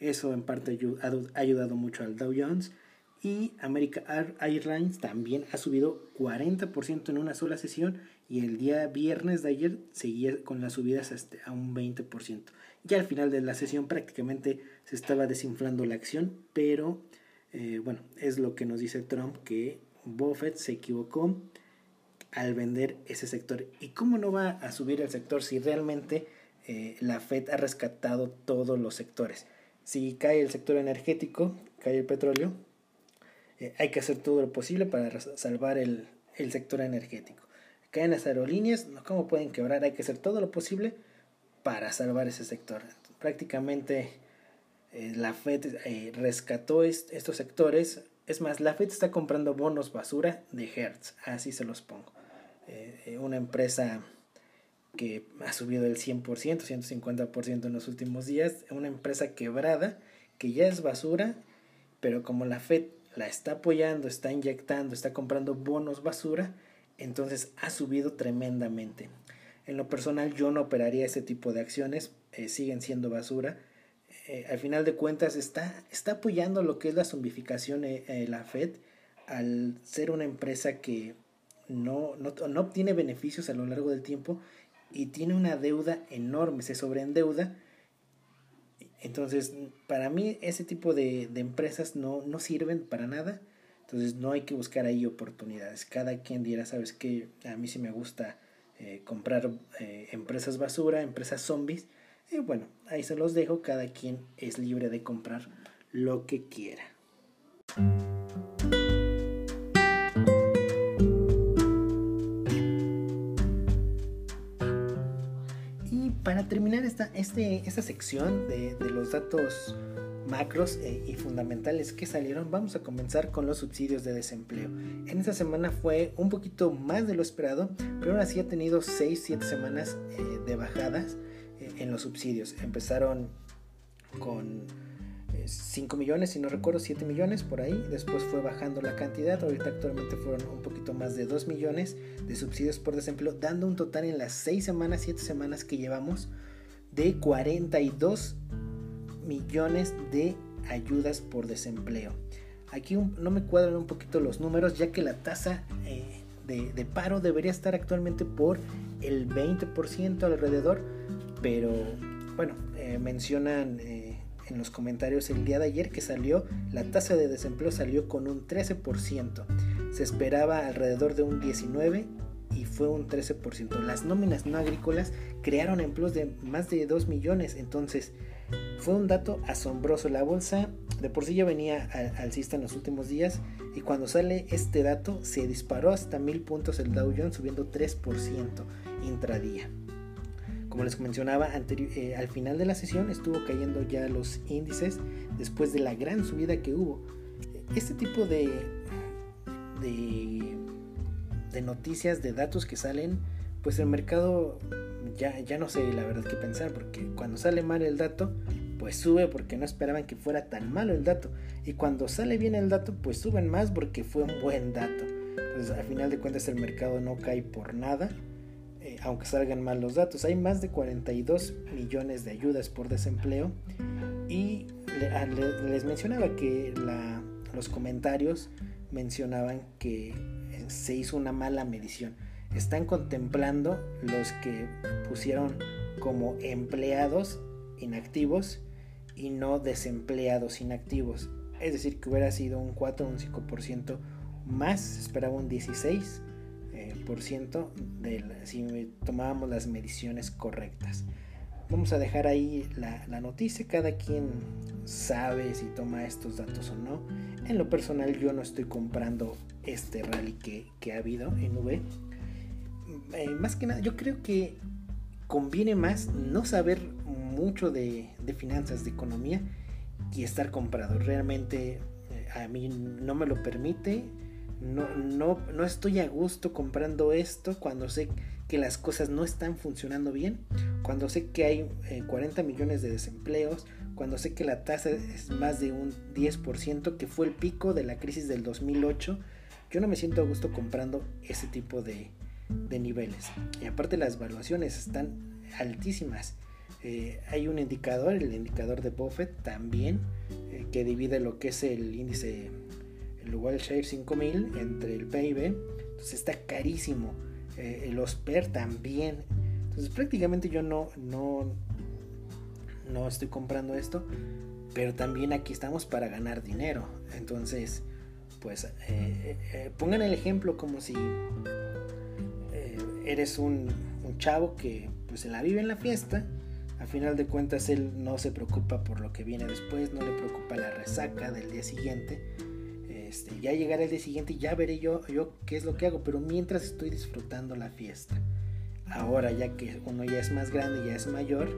Eso 0.00 0.32
en 0.32 0.42
parte 0.42 0.78
ha 1.02 1.38
ayudado 1.38 1.76
mucho 1.76 2.02
al 2.02 2.16
Dow 2.16 2.32
Jones. 2.36 2.72
Y 3.22 3.52
American 3.60 4.34
Airlines 4.40 4.98
también 4.98 5.44
ha 5.52 5.58
subido 5.58 6.10
40% 6.18 7.10
en 7.10 7.18
una 7.18 7.34
sola 7.34 7.58
sesión 7.58 8.00
y 8.30 8.44
el 8.44 8.56
día 8.56 8.86
viernes 8.86 9.42
de 9.42 9.50
ayer 9.50 9.78
seguía 9.92 10.42
con 10.42 10.60
las 10.60 10.74
subidas 10.74 11.12
hasta 11.12 11.36
a 11.44 11.52
un 11.52 11.74
20%. 11.74 12.42
Ya 12.84 12.98
al 12.98 13.06
final 13.06 13.30
de 13.30 13.42
la 13.42 13.54
sesión 13.54 13.88
prácticamente 13.88 14.60
se 14.84 14.96
estaba 14.96 15.26
desinflando 15.26 15.84
la 15.84 15.96
acción, 15.96 16.32
pero 16.54 17.02
eh, 17.52 17.80
bueno, 17.84 18.00
es 18.18 18.38
lo 18.38 18.54
que 18.54 18.64
nos 18.64 18.80
dice 18.80 19.02
Trump 19.02 19.36
que 19.44 19.80
Buffett 20.04 20.56
se 20.56 20.72
equivocó 20.72 21.36
al 22.32 22.54
vender 22.54 22.96
ese 23.06 23.26
sector. 23.26 23.66
¿Y 23.80 23.88
cómo 23.88 24.16
no 24.16 24.32
va 24.32 24.50
a 24.50 24.72
subir 24.72 25.00
el 25.00 25.10
sector 25.10 25.42
si 25.42 25.58
realmente 25.58 26.26
eh, 26.66 26.96
la 27.00 27.20
Fed 27.20 27.50
ha 27.50 27.56
rescatado 27.56 28.30
todos 28.30 28.78
los 28.78 28.94
sectores? 28.94 29.46
Si 29.84 30.14
cae 30.14 30.40
el 30.40 30.50
sector 30.50 30.76
energético, 30.76 31.56
cae 31.80 31.98
el 31.98 32.06
petróleo, 32.06 32.52
eh, 33.60 33.74
hay 33.78 33.90
que 33.90 34.00
hacer 34.00 34.16
todo 34.16 34.40
lo 34.40 34.52
posible 34.52 34.86
para 34.86 35.20
salvar 35.20 35.78
el 35.78 36.08
sector 36.50 36.80
energético 36.80 37.40
caen 37.90 38.12
las 38.12 38.26
aerolíneas, 38.26 38.86
¿cómo 39.04 39.26
pueden 39.26 39.50
quebrar? 39.50 39.84
Hay 39.84 39.92
que 39.92 40.02
hacer 40.02 40.18
todo 40.18 40.40
lo 40.40 40.50
posible 40.50 40.94
para 41.62 41.92
salvar 41.92 42.28
ese 42.28 42.44
sector. 42.44 42.82
Prácticamente 43.18 44.12
eh, 44.92 45.12
la 45.16 45.34
Fed 45.34 45.76
eh, 45.84 46.12
rescató 46.14 46.84
estos 46.84 47.36
sectores. 47.36 48.02
Es 48.26 48.40
más, 48.40 48.60
la 48.60 48.74
Fed 48.74 48.88
está 48.88 49.10
comprando 49.10 49.54
bonos 49.54 49.92
basura 49.92 50.42
de 50.52 50.70
Hertz, 50.74 51.14
así 51.24 51.52
se 51.52 51.64
los 51.64 51.82
pongo. 51.82 52.12
Una 53.18 53.36
empresa 53.36 54.00
que 54.96 55.24
ha 55.44 55.52
subido 55.52 55.86
el 55.86 55.96
100%, 55.96 56.22
150% 56.22 57.64
en 57.64 57.72
los 57.72 57.88
últimos 57.88 58.26
días, 58.26 58.64
una 58.70 58.86
empresa 58.86 59.34
quebrada 59.34 59.98
que 60.38 60.52
ya 60.52 60.68
es 60.68 60.80
basura, 60.80 61.34
pero 61.98 62.22
como 62.22 62.44
la 62.44 62.60
Fed 62.60 62.84
la 63.16 63.26
está 63.26 63.52
apoyando, 63.52 64.08
está 64.08 64.32
inyectando, 64.32 64.94
está 64.94 65.12
comprando 65.12 65.54
bonos 65.54 66.02
basura, 66.02 66.54
entonces 66.98 67.52
ha 67.56 67.70
subido 67.70 68.12
tremendamente. 68.12 69.08
En 69.66 69.76
lo 69.76 69.88
personal 69.88 70.34
yo 70.34 70.50
no 70.50 70.62
operaría 70.62 71.06
ese 71.06 71.22
tipo 71.22 71.52
de 71.52 71.60
acciones, 71.60 72.12
eh, 72.32 72.48
siguen 72.48 72.82
siendo 72.82 73.10
basura. 73.10 73.58
Eh, 74.26 74.46
al 74.50 74.58
final 74.58 74.84
de 74.84 74.94
cuentas 74.94 75.36
está, 75.36 75.84
está 75.90 76.12
apoyando 76.12 76.62
lo 76.62 76.78
que 76.78 76.88
es 76.88 76.94
la 76.94 77.04
zombificación 77.04 77.84
eh, 77.84 78.26
la 78.28 78.44
Fed 78.44 78.70
al 79.30 79.76
ser 79.84 80.10
una 80.10 80.24
empresa 80.24 80.80
que 80.80 81.14
no, 81.68 82.16
no, 82.16 82.34
no, 82.48 82.60
obtiene 82.60 82.92
beneficios 82.92 83.48
a 83.48 83.54
lo 83.54 83.64
largo 83.64 83.90
del 83.90 84.02
tiempo 84.02 84.40
y 84.90 85.06
tiene 85.06 85.34
una 85.34 85.56
deuda 85.56 86.04
enorme, 86.10 86.62
se 86.62 86.74
sobreendeuda. 86.74 87.56
Entonces, 89.00 89.52
para 89.86 90.10
mí 90.10 90.38
ese 90.42 90.64
tipo 90.64 90.94
de, 90.94 91.28
de 91.28 91.40
empresas 91.40 91.96
no, 91.96 92.22
no 92.26 92.38
sirven 92.38 92.80
para 92.80 93.06
nada 93.06 93.40
entonces 93.90 94.14
no 94.14 94.30
hay 94.30 94.42
que 94.42 94.54
buscar 94.54 94.86
ahí 94.86 95.04
oportunidades. 95.04 95.84
Cada 95.84 96.22
quien 96.22 96.44
dirá, 96.44 96.64
sabes 96.64 96.92
que 96.92 97.26
a 97.44 97.56
mí 97.56 97.66
sí 97.66 97.80
me 97.80 97.90
gusta 97.90 98.38
eh, 98.78 99.02
comprar 99.04 99.50
eh, 99.80 100.08
empresas 100.12 100.58
basura, 100.58 101.02
empresas 101.02 101.40
zombies. 101.40 101.88
Y 102.30 102.38
bueno, 102.38 102.68
ahí 102.86 103.02
se 103.02 103.16
los 103.16 103.34
dejo. 103.34 103.62
Cada 103.62 103.92
quien 103.92 104.20
es 104.36 104.58
libre 104.58 104.90
de 104.90 105.02
comprar 105.02 105.48
lo 105.90 106.24
que 106.24 106.44
quiera. 106.44 106.84
Terminar 116.50 116.84
esta, 116.84 117.10
este, 117.14 117.62
esta 117.66 117.80
sección 117.80 118.46
de, 118.48 118.74
de 118.74 118.90
los 118.90 119.12
datos 119.12 119.74
macros 120.26 120.78
eh, 120.82 121.02
y 121.06 121.14
fundamentales 121.14 121.92
que 121.92 122.06
salieron, 122.06 122.50
vamos 122.50 122.76
a 122.76 122.80
comenzar 122.80 123.30
con 123.30 123.46
los 123.46 123.58
subsidios 123.58 124.04
de 124.04 124.12
desempleo. 124.12 124.68
En 125.06 125.18
esta 125.18 125.32
semana 125.32 125.70
fue 125.70 126.12
un 126.16 126.28
poquito 126.28 126.72
más 126.72 127.06
de 127.06 127.14
lo 127.14 127.22
esperado, 127.22 127.70
pero 128.00 128.12
aún 128.12 128.20
así 128.20 128.40
ha 128.40 128.48
tenido 128.48 128.80
6-7 128.80 129.42
semanas 129.42 129.96
eh, 130.10 130.40
de 130.44 130.56
bajadas 130.56 131.16
eh, 131.60 131.72
en 131.78 131.90
los 131.90 132.02
subsidios. 132.02 132.54
Empezaron 132.62 133.28
con 134.18 134.66
5 135.46 135.96
millones, 135.96 136.30
si 136.30 136.38
no 136.38 136.48
recuerdo, 136.48 136.80
7 136.80 137.04
millones 137.04 137.42
por 137.42 137.60
ahí. 137.60 137.84
Después 137.90 138.22
fue 138.24 138.40
bajando 138.40 138.80
la 138.80 138.96
cantidad. 138.96 139.42
Ahorita 139.42 139.70
actualmente 139.70 140.16
fueron 140.16 140.48
un 140.48 140.62
poquito 140.62 140.94
más 140.94 141.16
de 141.16 141.26
2 141.26 141.48
millones 141.48 141.96
de 142.26 142.36
subsidios 142.36 142.78
por 142.78 142.96
desempleo, 142.96 143.32
dando 143.32 143.66
un 143.66 143.76
total 143.76 144.04
en 144.04 144.18
las 144.18 144.32
6 144.32 144.64
semanas, 144.64 145.02
7 145.02 145.20
semanas 145.20 145.64
que 145.64 145.76
llevamos 145.76 146.28
de 146.92 147.14
42 147.14 148.36
millones 149.26 149.94
de 150.10 150.34
ayudas 150.68 151.20
por 151.20 151.46
desempleo. 151.46 152.12
Aquí 152.72 152.96
no 152.96 153.30
me 153.30 153.42
cuadran 153.42 153.76
un 153.76 153.86
poquito 153.86 154.20
los 154.20 154.40
números 154.40 154.78
ya 154.78 154.92
que 154.92 155.02
la 155.02 155.14
tasa 155.14 155.64
eh, 155.86 156.22
de, 156.46 156.84
paro 156.84 157.20
debería 157.20 157.50
estar 157.50 157.74
actualmente 157.74 158.24
por 158.24 158.58
el 159.02 159.28
20% 159.28 160.22
alrededor, 160.22 160.80
pero 161.42 161.70
bueno, 162.36 162.54
eh, 162.76 162.98
mencionan 162.98 163.78
eh, 163.80 164.19
en 164.50 164.58
los 164.58 164.70
comentarios 164.70 165.30
el 165.30 165.44
día 165.44 165.58
de 165.58 165.66
ayer 165.66 165.90
que 165.90 166.00
salió, 166.00 166.44
la 166.72 166.84
tasa 166.84 167.16
de 167.16 167.28
desempleo 167.28 167.70
salió 167.70 168.08
con 168.08 168.28
un 168.28 168.46
13%, 168.46 169.44
se 169.92 170.02
esperaba 170.02 170.66
alrededor 170.66 171.14
de 171.14 171.22
un 171.22 171.40
19% 171.40 172.06
y 172.54 172.64
fue 172.64 172.88
un 172.88 173.08
13%. 173.08 173.80
Las 173.80 174.04
nóminas 174.04 174.46
no 174.46 174.58
agrícolas 174.58 175.12
crearon 175.42 175.80
empleos 175.80 176.14
de 176.14 176.34
más 176.42 176.68
de 176.68 176.86
2 176.86 177.06
millones, 177.06 177.54
entonces 177.54 178.12
fue 178.78 178.94
un 178.94 179.06
dato 179.06 179.40
asombroso. 179.46 180.08
La 180.08 180.22
bolsa 180.22 180.68
de 181.00 181.10
por 181.10 181.24
sí 181.24 181.34
ya 181.34 181.44
venía 181.44 181.88
alcista 182.18 182.56
en 182.56 182.62
los 182.62 182.74
últimos 182.74 183.08
días 183.08 183.40
y 183.74 183.80
cuando 183.80 184.08
sale 184.08 184.46
este 184.50 184.82
dato 184.82 185.20
se 185.22 185.46
disparó 185.46 185.90
hasta 185.92 186.18
mil 186.18 186.40
puntos 186.42 186.78
el 186.80 186.92
Dow 186.92 187.14
Jones 187.16 187.36
subiendo 187.36 187.70
3% 187.70 188.64
intradía. 189.04 189.70
Como 190.70 190.84
les 190.84 190.98
mencionaba 190.98 191.50
eh, 191.54 192.16
al 192.16 192.28
final 192.28 192.56
de 192.56 192.64
la 192.64 192.74
sesión 192.74 193.10
estuvo 193.10 193.44
cayendo 193.44 193.86
ya 193.86 194.08
los 194.08 194.40
índices 194.48 194.98
después 195.36 195.72
de 195.74 195.80
la 195.80 195.94
gran 195.94 196.24
subida 196.24 196.56
que 196.62 196.74
hubo. 196.74 197.02
Este 197.76 197.92
tipo 197.92 198.24
de, 198.24 198.48
de, 199.82 200.56
de 201.52 201.62
noticias, 201.62 202.22
de 202.22 202.32
datos 202.32 202.64
que 202.64 202.76
salen, 202.76 203.18
pues 203.62 203.78
el 203.78 203.86
mercado 203.86 204.58
ya, 205.16 205.38
ya 205.40 205.58
no 205.58 205.68
sé 205.68 205.92
la 205.92 206.04
verdad 206.04 206.24
qué 206.24 206.36
pensar, 206.36 206.72
porque 206.72 207.06
cuando 207.14 207.36
sale 207.36 207.62
mal 207.62 207.82
el 207.82 207.96
dato, 207.96 208.32
pues 208.78 208.96
sube 208.96 209.28
porque 209.28 209.56
no 209.56 209.64
esperaban 209.64 210.06
que 210.06 210.16
fuera 210.16 210.46
tan 210.46 210.72
malo 210.72 210.94
el 210.94 211.04
dato. 211.04 211.30
Y 211.66 211.74
cuando 211.74 212.08
sale 212.08 212.38
bien 212.38 212.54
el 212.54 212.68
dato, 212.68 212.94
pues 212.94 213.18
suben 213.18 213.48
más 213.48 213.70
porque 213.70 214.04
fue 214.04 214.22
un 214.22 214.40
buen 214.40 214.72
dato. 214.72 215.04
Entonces, 215.36 215.70
al 215.70 215.84
final 215.84 216.10
de 216.10 216.18
cuentas, 216.18 216.48
el 216.48 216.54
mercado 216.54 217.00
no 217.00 217.16
cae 217.16 217.42
por 217.42 217.74
nada. 217.74 218.08
Eh, 219.00 219.02
aunque 219.02 219.26
salgan 219.26 219.62
mal 219.62 219.80
los 219.80 219.94
datos. 219.94 220.24
Hay 220.24 220.34
más 220.34 220.60
de 220.60 220.68
42 220.68 221.54
millones 221.74 222.24
de 222.24 222.32
ayudas 222.32 222.68
por 222.68 222.88
desempleo 222.88 223.52
y 224.28 224.66
les 225.68 225.84
mencionaba 225.84 226.36
que 226.36 226.74
los 227.54 227.68
comentarios 227.68 228.50
mencionaban 228.90 229.62
que 229.78 230.14
se 230.68 230.94
hizo 230.94 231.16
una 231.16 231.32
mala 231.32 231.64
medición. 231.64 232.14
Están 232.54 232.84
contemplando 232.84 233.78
los 234.02 234.32
que 234.42 234.66
pusieron 235.08 235.56
como 236.00 236.36
empleados 236.40 237.40
inactivos 237.78 238.60
y 239.14 239.30
no 239.30 239.58
desempleados 239.58 240.60
inactivos. 240.60 241.30
Es 241.60 241.72
decir, 241.72 242.00
que 242.00 242.08
hubiera 242.08 242.32
sido 242.32 242.58
un 242.58 242.72
4 242.72 243.06
o 243.06 243.08
un 243.08 243.18
5% 243.18 243.98
más, 244.46 244.98
esperaba 244.98 245.34
un 245.34 245.48
16% 245.48 246.29
eh, 247.10 247.14
por 247.14 247.22
ciento 247.22 247.72
de 248.00 248.24
si 248.44 248.94
tomábamos 249.04 249.48
las 249.48 249.66
mediciones 249.66 250.30
correctas. 250.30 251.04
Vamos 251.68 251.92
a 251.92 251.98
dejar 251.98 252.26
ahí 252.26 252.68
la, 252.76 253.20
noticia, 253.20 253.66
cada 253.66 253.96
quien 253.96 254.30
sabe 254.84 255.54
si 255.54 255.66
toma 255.66 256.04
estos 256.04 256.36
datos 256.36 256.70
o 256.70 256.76
no. 256.76 257.06
En 257.46 257.58
lo 257.58 257.68
personal 257.68 258.18
yo 258.18 258.32
no 258.32 258.42
estoy 258.42 258.64
comprando 258.64 259.36
este 259.62 260.02
rally 260.02 260.32
que, 260.32 260.92
ha 260.92 260.98
habido 260.98 261.36
en 261.36 261.56
V. 261.56 261.82
Eh, 263.12 263.30
más 263.30 263.56
que 263.56 263.66
nada, 263.66 263.80
yo 263.80 263.96
creo 263.96 264.22
que 264.22 264.56
conviene 265.28 265.76
más 265.76 266.08
no 266.08 266.44
saber 266.44 266.80
mucho 267.04 267.70
de, 267.70 268.08
finanzas, 268.36 268.84
de 268.84 268.90
economía 268.90 269.40
y 270.12 270.24
estar 270.24 270.50
comprado. 270.50 270.98
Realmente 270.98 271.80
eh, 272.10 272.26
a 272.34 272.48
mí 272.48 272.68
no 272.68 273.14
me 273.14 273.26
lo 273.26 273.42
permite. 273.42 274.04
No, 274.60 274.88
no, 274.94 275.38
no 275.54 275.64
estoy 275.64 276.00
a 276.00 276.08
gusto 276.08 276.52
comprando 276.52 277.12
esto 277.12 277.58
cuando 277.58 277.88
sé 277.88 278.08
que 278.48 278.58
las 278.58 278.78
cosas 278.78 279.10
no 279.10 279.24
están 279.24 279.56
funcionando 279.56 280.12
bien, 280.12 280.40
cuando 280.82 281.08
sé 281.08 281.26
que 281.26 281.44
hay 281.44 281.70
40 282.08 282.40
eh, 282.40 282.44
millones 282.44 282.82
de 282.82 282.90
desempleos, 282.90 283.64
cuando 283.94 284.18
sé 284.18 284.34
que 284.34 284.44
la 284.44 284.64
tasa 284.64 284.90
es 284.90 285.30
más 285.30 285.60
de 285.60 285.72
un 285.72 285.92
10%, 286.14 286.96
que 286.96 287.06
fue 287.06 287.26
el 287.26 287.32
pico 287.32 287.74
de 287.74 287.84
la 287.84 287.98
crisis 287.98 288.28
del 288.28 288.42
2008, 288.42 289.18
yo 289.70 289.80
no 289.80 289.86
me 289.86 289.94
siento 289.94 290.22
a 290.22 290.24
gusto 290.24 290.52
comprando 290.52 291.04
ese 291.22 291.46
tipo 291.46 291.80
de, 291.80 292.10
de 292.48 292.78
niveles. 292.80 293.30
Y 293.62 293.66
aparte 293.66 293.96
las 293.96 294.18
valuaciones 294.18 294.76
están 294.76 295.42
altísimas. 295.58 296.34
Eh, 296.82 297.20
hay 297.28 297.46
un 297.46 297.58
indicador, 297.58 298.14
el 298.14 298.34
indicador 298.34 298.80
de 298.80 298.90
Buffett 298.90 299.42
también, 299.42 300.00
eh, 300.50 300.66
que 300.72 300.82
divide 300.82 301.20
lo 301.20 301.38
que 301.38 301.48
es 301.48 301.62
el 301.62 301.94
índice, 301.94 302.50
el 303.24 303.58
Share 303.58 303.84
5000 303.84 304.52
entre 304.58 304.94
el 304.94 305.06
PIB. 305.06 305.38
Entonces 305.38 306.14
está 306.14 306.34
carísimo. 306.46 307.12
Eh, 307.56 307.90
los 307.92 308.14
PER 308.14 308.46
también. 308.48 309.24
Entonces 309.68 309.90
prácticamente 309.90 310.48
yo 310.48 310.62
no, 310.62 310.88
no, 310.96 311.46
no 312.92 313.08
estoy 313.08 313.28
comprando 313.28 313.74
esto. 313.74 314.04
Pero 314.74 314.94
también 314.94 315.32
aquí 315.32 315.52
estamos 315.52 315.86
para 315.86 316.08
ganar 316.08 316.42
dinero. 316.42 316.86
Entonces, 317.16 317.82
pues 318.40 318.68
pongan 319.76 320.02
el 320.02 320.12
ejemplo 320.12 320.56
como 320.56 320.80
si 320.80 320.94
eres 323.04 323.38
un, 323.38 323.68
un 324.04 324.18
chavo 324.18 324.54
que 324.56 324.88
pues 325.08 325.20
se 325.20 325.28
la 325.28 325.42
vive 325.42 325.60
en 325.60 325.68
la 325.68 325.76
fiesta. 325.76 326.24
A 326.78 326.86
final 326.86 327.16
de 327.16 327.26
cuentas 327.26 327.68
él 327.68 327.90
no 328.02 328.16
se 328.18 328.32
preocupa 328.32 328.82
por 328.84 329.00
lo 329.00 329.12
que 329.12 329.24
viene 329.24 329.44
después, 329.44 329.92
no 329.92 330.00
le 330.00 330.12
preocupa 330.12 330.56
la 330.56 330.70
resaca 330.70 331.30
del 331.30 331.50
día 331.50 331.62
siguiente. 331.62 332.36
Este, 333.10 333.40
ya 333.40 333.52
llegará 333.52 333.82
el 333.82 333.90
día 333.90 333.98
siguiente 333.98 334.34
y 334.34 334.38
ya 334.38 334.54
veré 334.54 334.78
yo, 334.78 335.04
yo 335.08 335.32
qué 335.44 335.56
es 335.56 335.64
lo 335.64 335.76
que 335.76 335.84
hago, 335.84 336.04
pero 336.04 336.20
mientras 336.20 336.62
estoy 336.62 336.90
disfrutando 336.90 337.56
la 337.56 337.68
fiesta. 337.68 338.14
Ahora 338.86 339.32
ya 339.32 339.56
que 339.56 339.80
uno 339.84 340.04
ya 340.04 340.20
es 340.20 340.30
más 340.30 340.52
grande, 340.52 340.86
ya 340.86 340.94
es 340.94 341.08
mayor, 341.08 341.48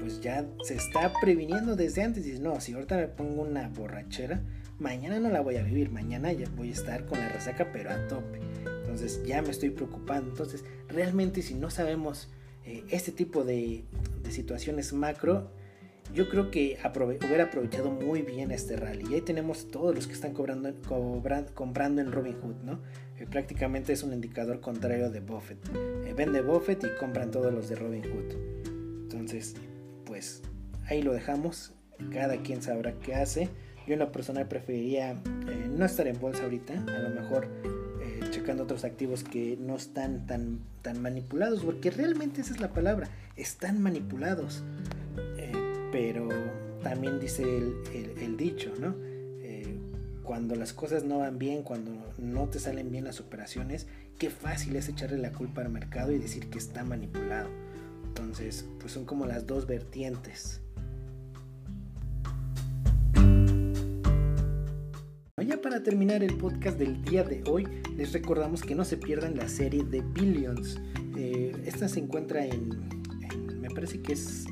pues 0.00 0.22
ya 0.22 0.46
se 0.64 0.74
está 0.74 1.12
previniendo 1.20 1.76
desde 1.76 2.02
antes. 2.02 2.24
Dice, 2.24 2.40
no, 2.40 2.62
si 2.62 2.72
ahorita 2.72 2.96
me 2.96 3.08
pongo 3.08 3.42
una 3.42 3.68
borrachera, 3.68 4.40
mañana 4.78 5.20
no 5.20 5.28
la 5.28 5.42
voy 5.42 5.56
a 5.56 5.62
vivir, 5.62 5.90
mañana 5.90 6.32
ya 6.32 6.48
voy 6.56 6.70
a 6.70 6.72
estar 6.72 7.04
con 7.04 7.18
la 7.18 7.28
resaca, 7.28 7.72
pero 7.74 7.90
a 7.90 8.08
tope. 8.08 8.40
Entonces 8.64 9.22
ya 9.26 9.42
me 9.42 9.50
estoy 9.50 9.68
preocupando. 9.68 10.30
Entonces, 10.30 10.64
realmente 10.88 11.42
si 11.42 11.52
no 11.52 11.68
sabemos 11.68 12.30
eh, 12.64 12.84
este 12.88 13.12
tipo 13.12 13.44
de, 13.44 13.84
situaciones 14.30 14.94
macro, 14.94 15.50
yo 16.14 16.28
creo 16.28 16.50
que 16.50 16.78
hubiera 17.26 17.44
aprovechado 17.44 17.90
muy 17.90 18.22
bien 18.22 18.50
este 18.50 18.76
rally. 18.76 19.06
Y 19.10 19.14
ahí 19.14 19.20
tenemos 19.20 19.68
todos 19.68 19.94
los 19.94 20.06
que 20.06 20.12
están 20.12 20.32
cobrando, 20.32 20.72
comprando 21.54 22.00
en 22.00 22.12
Robinhood, 22.12 22.56
¿no? 22.64 22.80
Eh, 23.18 23.26
prácticamente 23.30 23.92
es 23.92 24.02
un 24.02 24.12
indicador 24.12 24.60
contrario 24.60 25.10
de 25.10 25.20
Buffett. 25.20 25.58
Eh, 26.04 26.14
vende 26.16 26.42
Buffett 26.42 26.84
y 26.84 26.98
compran 26.98 27.30
todos 27.30 27.52
los 27.52 27.68
de 27.68 27.76
Robinhood. 27.76 28.32
Entonces, 29.02 29.54
pues 30.04 30.42
ahí 30.86 31.02
lo 31.02 31.12
dejamos. 31.12 31.72
Cada 32.12 32.42
quien 32.42 32.62
sabrá 32.62 32.92
qué 32.92 33.14
hace. 33.14 33.48
Yo 33.86 33.94
en 33.94 34.00
lo 34.00 34.12
personal 34.12 34.48
preferiría 34.48 35.16
no 35.70 35.84
estar 35.84 36.06
en 36.06 36.20
bolsa 36.20 36.42
ahorita. 36.42 36.74
A 36.74 36.98
lo 36.98 37.10
mejor 37.10 37.48
checando 38.30 38.64
otros 38.64 38.84
activos 38.84 39.24
que 39.24 39.56
no 39.60 39.76
están 39.76 40.26
tan, 40.26 40.60
tan 40.82 41.00
manipulados, 41.00 41.62
porque 41.64 41.90
realmente 41.90 42.40
esa 42.40 42.54
es 42.54 42.60
la 42.60 42.72
palabra, 42.72 43.08
están 43.36 43.80
manipulados. 43.82 44.62
Pero 45.98 46.28
también 46.82 47.18
dice 47.18 47.42
el, 47.42 48.36
dicho, 48.36 48.70
¿no? 48.78 48.94
Eh, 49.40 49.78
cuando 50.22 50.54
las 50.54 50.74
cosas 50.74 51.04
no 51.04 51.20
van 51.20 51.38
bien, 51.38 51.62
cuando 51.62 51.90
no 52.18 52.48
te 52.48 52.58
salen 52.58 52.92
bien 52.92 53.04
las 53.04 53.18
operaciones, 53.18 53.86
qué 54.18 54.28
fácil 54.28 54.76
es 54.76 54.90
echarle 54.90 55.16
la 55.16 55.32
culpa 55.32 55.62
al 55.62 55.70
mercado 55.70 56.12
y 56.12 56.18
decir 56.18 56.50
que 56.50 56.58
está 56.58 56.84
manipulado. 56.84 57.48
Entonces, 58.08 58.66
pues 58.78 58.92
son 58.92 59.06
como 59.06 59.24
las 59.24 59.46
dos 59.46 59.66
vertientes. 59.66 60.60
Ya 65.46 65.62
para 65.62 65.82
terminar 65.82 66.22
el 66.22 66.36
podcast 66.36 66.78
del 66.78 67.00
día 67.04 67.24
de 67.24 67.42
hoy, 67.48 67.66
les 67.96 68.12
recordamos 68.12 68.60
que 68.60 68.74
no 68.74 68.84
se 68.84 68.98
pierdan 68.98 69.38
la 69.38 69.48
serie 69.48 69.82
de 69.82 70.02
Billions. 70.02 70.78
Eh, 71.16 71.56
esta 71.64 71.88
se 71.88 72.00
encuentra 72.00 72.44
en, 72.44 72.68
me 73.62 73.70
parece 73.70 74.02
que 74.02 74.12
es 74.12 74.44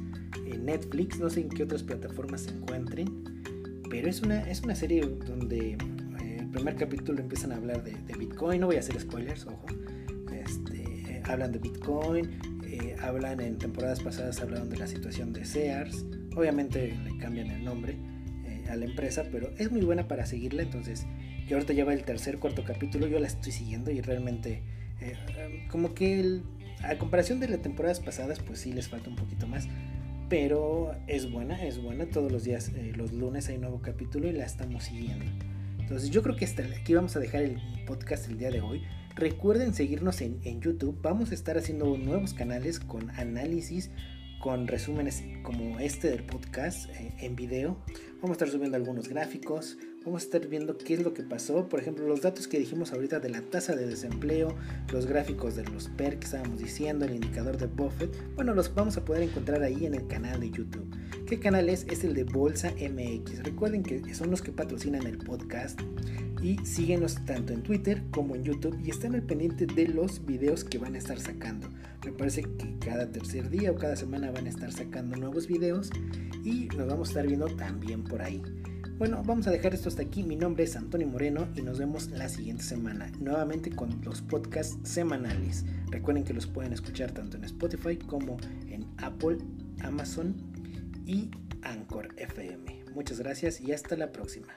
Netflix, 0.64 1.18
no 1.18 1.30
sé 1.30 1.40
en 1.40 1.48
qué 1.48 1.62
otras 1.62 1.82
plataformas 1.82 2.42
se 2.42 2.50
encuentren, 2.50 3.82
pero 3.90 4.08
es 4.08 4.22
una, 4.22 4.48
es 4.48 4.62
una 4.62 4.74
serie 4.74 5.02
donde 5.02 5.72
eh, 5.72 6.36
el 6.40 6.48
primer 6.48 6.76
capítulo 6.76 7.20
empiezan 7.20 7.52
a 7.52 7.56
hablar 7.56 7.82
de, 7.84 7.96
Bitcoin, 8.18 8.60
no 8.60 8.66
voy 8.66 8.76
a 8.76 8.80
hacer 8.80 8.98
spoilers, 9.00 9.46
ojo. 9.46 9.66
Este, 10.32 11.22
hablan 11.24 11.52
de 11.52 11.58
Bitcoin, 11.58 12.30
eh, 12.64 12.96
hablan 13.00 13.40
en 13.40 13.58
temporadas 13.58 14.00
pasadas, 14.00 14.40
hablaron 14.40 14.70
de 14.70 14.78
la 14.78 14.86
situación 14.86 15.32
de 15.32 15.44
Sears, 15.44 16.04
obviamente 16.36 16.96
le 17.04 17.18
cambian 17.18 17.48
el 17.50 17.64
nombre 17.64 17.96
a 18.70 18.76
la 18.76 18.84
empresa, 18.84 19.24
pero 19.30 19.50
es 19.58 19.70
muy 19.70 19.82
buena 19.82 20.08
para 20.08 20.26
seguirla, 20.26 20.62
entonces 20.62 21.06
yo 21.48 21.56
ahorita 21.56 21.72
lleva 21.72 21.92
el 21.92 22.04
tercer, 22.04 22.38
cuarto 22.38 22.64
capítulo, 22.64 23.06
yo 23.06 23.18
la 23.18 23.26
estoy 23.26 23.52
siguiendo 23.52 23.90
y 23.90 24.00
realmente 24.00 24.62
eh, 25.00 25.66
como 25.70 25.94
que 25.94 26.40
a 26.82 26.96
comparación 26.96 27.40
de 27.40 27.48
las 27.48 27.62
temporadas 27.62 28.00
pasadas, 28.00 28.40
pues 28.40 28.60
sí 28.60 28.72
les 28.72 28.88
falta 28.88 29.10
un 29.10 29.16
poquito 29.16 29.46
más, 29.46 29.68
pero 30.28 30.92
es 31.06 31.30
buena, 31.30 31.62
es 31.62 31.82
buena, 31.82 32.06
todos 32.06 32.30
los 32.30 32.44
días, 32.44 32.70
eh, 32.74 32.92
los 32.96 33.12
lunes 33.12 33.48
hay 33.48 33.56
un 33.56 33.62
nuevo 33.62 33.80
capítulo 33.80 34.28
y 34.28 34.32
la 34.32 34.44
estamos 34.44 34.84
siguiendo. 34.84 35.24
Entonces 35.78 36.10
yo 36.10 36.22
creo 36.22 36.36
que 36.36 36.44
hasta 36.44 36.62
aquí 36.62 36.94
vamos 36.94 37.14
a 37.16 37.20
dejar 37.20 37.42
el 37.42 37.60
podcast 37.86 38.28
el 38.28 38.38
día 38.38 38.50
de 38.50 38.60
hoy. 38.60 38.82
Recuerden 39.14 39.74
seguirnos 39.74 40.20
en, 40.22 40.40
en 40.44 40.60
YouTube, 40.60 40.98
vamos 41.02 41.30
a 41.30 41.34
estar 41.34 41.56
haciendo 41.58 41.96
nuevos 41.98 42.34
canales 42.34 42.80
con 42.80 43.10
análisis 43.10 43.90
con 44.40 44.66
resúmenes 44.66 45.22
como 45.42 45.78
este 45.80 46.10
del 46.10 46.24
podcast 46.24 46.88
eh, 46.90 47.14
en 47.20 47.36
video. 47.36 47.76
Vamos 48.16 48.30
a 48.30 48.32
estar 48.32 48.48
subiendo 48.48 48.76
algunos 48.76 49.08
gráficos, 49.08 49.76
vamos 50.04 50.22
a 50.22 50.24
estar 50.24 50.46
viendo 50.48 50.78
qué 50.78 50.94
es 50.94 51.02
lo 51.02 51.14
que 51.14 51.22
pasó. 51.22 51.68
Por 51.68 51.80
ejemplo, 51.80 52.06
los 52.06 52.22
datos 52.22 52.48
que 52.48 52.58
dijimos 52.58 52.92
ahorita 52.92 53.20
de 53.20 53.28
la 53.28 53.42
tasa 53.42 53.74
de 53.76 53.86
desempleo, 53.86 54.56
los 54.92 55.06
gráficos 55.06 55.56
de 55.56 55.64
los 55.64 55.88
PER 55.88 56.18
que 56.18 56.24
estábamos 56.24 56.58
diciendo, 56.58 57.04
el 57.04 57.14
indicador 57.14 57.56
de 57.58 57.66
Buffett. 57.66 58.14
Bueno, 58.34 58.54
los 58.54 58.74
vamos 58.74 58.96
a 58.96 59.04
poder 59.04 59.22
encontrar 59.22 59.62
ahí 59.62 59.86
en 59.86 59.94
el 59.94 60.06
canal 60.06 60.40
de 60.40 60.50
YouTube. 60.50 60.94
¿Qué 61.26 61.38
canal 61.38 61.68
es? 61.68 61.86
Es 61.90 62.04
el 62.04 62.14
de 62.14 62.24
Bolsa 62.24 62.72
MX. 62.72 63.42
Recuerden 63.42 63.82
que 63.82 64.14
son 64.14 64.30
los 64.30 64.42
que 64.42 64.52
patrocinan 64.52 65.06
el 65.06 65.18
podcast 65.18 65.80
y 66.44 66.58
síguenos 66.66 67.24
tanto 67.24 67.54
en 67.54 67.62
Twitter 67.62 68.02
como 68.10 68.36
en 68.36 68.44
YouTube 68.44 68.78
y 68.84 68.90
estén 68.90 69.14
al 69.14 69.22
pendiente 69.22 69.64
de 69.64 69.88
los 69.88 70.26
videos 70.26 70.62
que 70.62 70.76
van 70.76 70.94
a 70.94 70.98
estar 70.98 71.18
sacando. 71.18 71.70
Me 72.04 72.12
parece 72.12 72.42
que 72.42 72.78
cada 72.78 73.10
tercer 73.10 73.48
día 73.48 73.70
o 73.70 73.76
cada 73.76 73.96
semana 73.96 74.30
van 74.30 74.44
a 74.44 74.50
estar 74.50 74.70
sacando 74.70 75.16
nuevos 75.16 75.46
videos 75.46 75.90
y 76.44 76.68
nos 76.76 76.86
vamos 76.86 77.08
a 77.08 77.10
estar 77.12 77.26
viendo 77.26 77.46
también 77.46 78.04
por 78.04 78.20
ahí. 78.20 78.42
Bueno, 78.98 79.22
vamos 79.24 79.46
a 79.46 79.52
dejar 79.52 79.72
esto 79.72 79.88
hasta 79.88 80.02
aquí. 80.02 80.22
Mi 80.22 80.36
nombre 80.36 80.64
es 80.64 80.76
Antonio 80.76 81.08
Moreno 81.08 81.48
y 81.56 81.62
nos 81.62 81.78
vemos 81.78 82.10
la 82.10 82.28
siguiente 82.28 82.62
semana, 82.62 83.10
nuevamente 83.18 83.70
con 83.70 84.02
los 84.04 84.20
podcasts 84.20 84.76
semanales. 84.82 85.64
Recuerden 85.90 86.24
que 86.24 86.34
los 86.34 86.46
pueden 86.46 86.74
escuchar 86.74 87.10
tanto 87.12 87.38
en 87.38 87.44
Spotify 87.44 87.96
como 87.96 88.36
en 88.68 88.84
Apple, 88.98 89.38
Amazon 89.80 90.36
y 91.06 91.30
Anchor 91.62 92.08
FM. 92.18 92.84
Muchas 92.94 93.18
gracias 93.18 93.62
y 93.62 93.72
hasta 93.72 93.96
la 93.96 94.12
próxima. 94.12 94.48